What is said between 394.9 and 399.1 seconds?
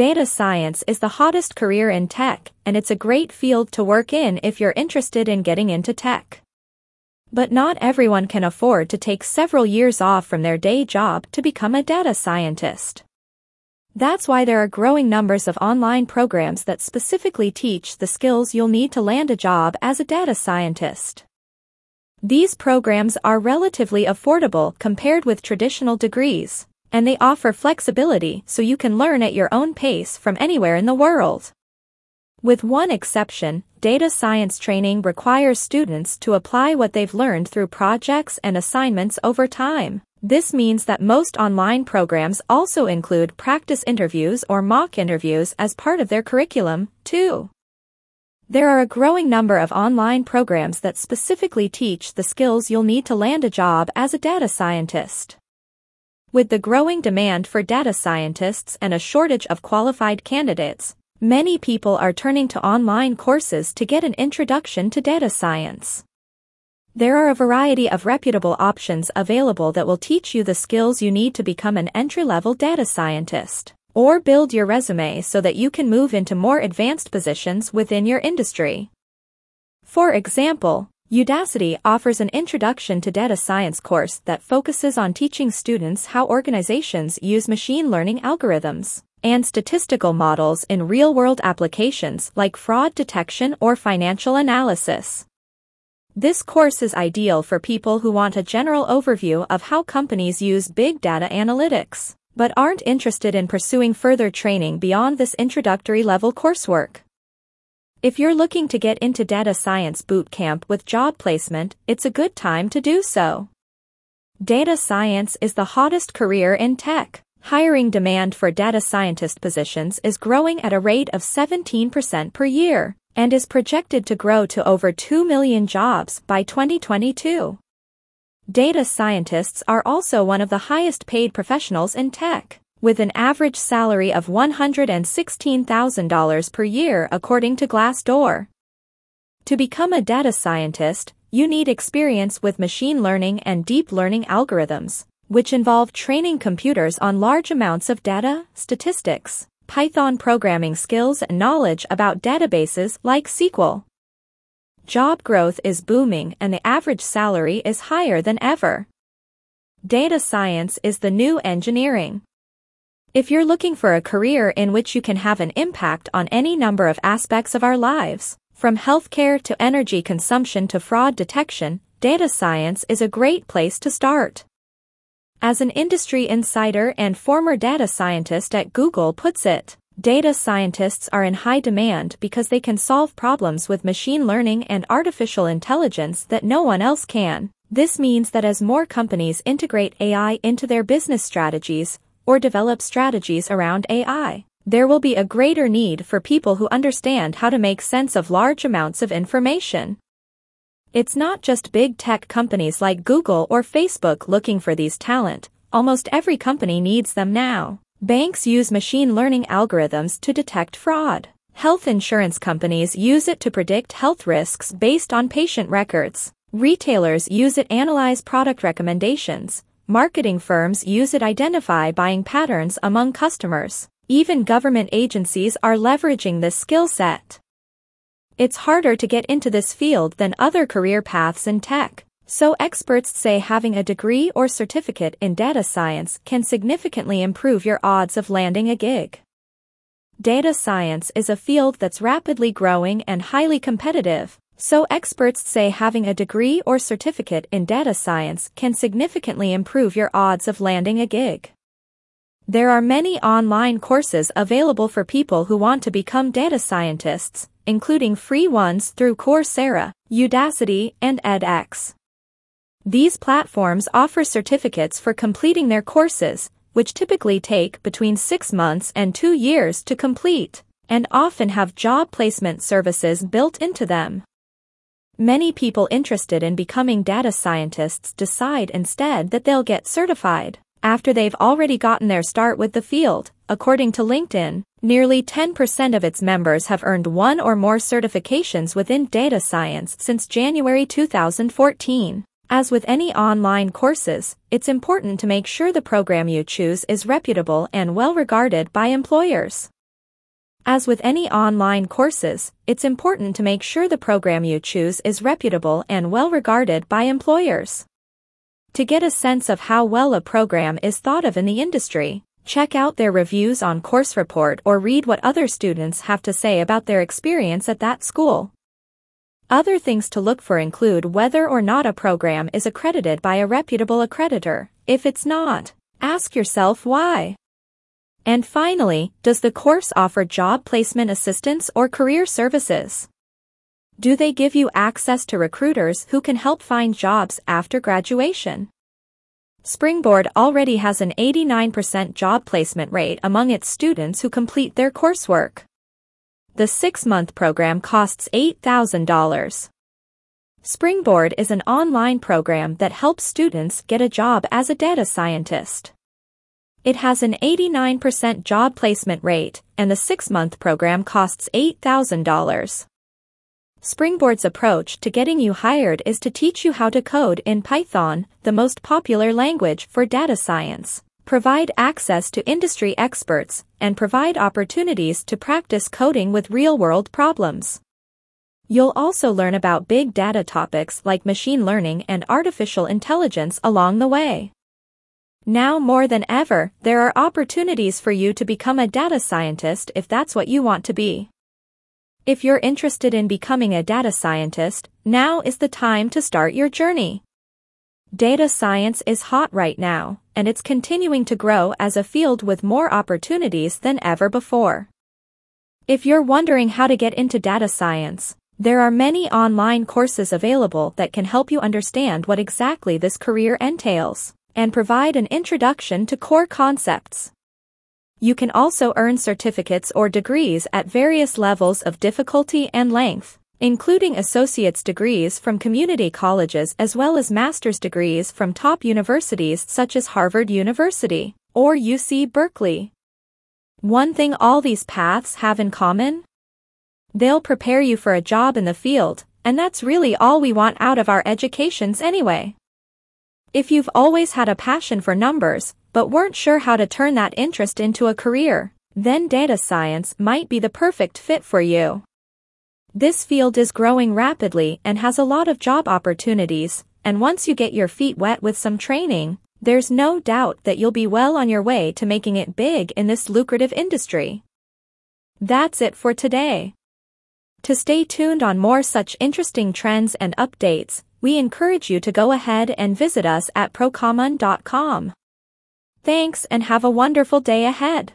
now is the time to start your journey. Data science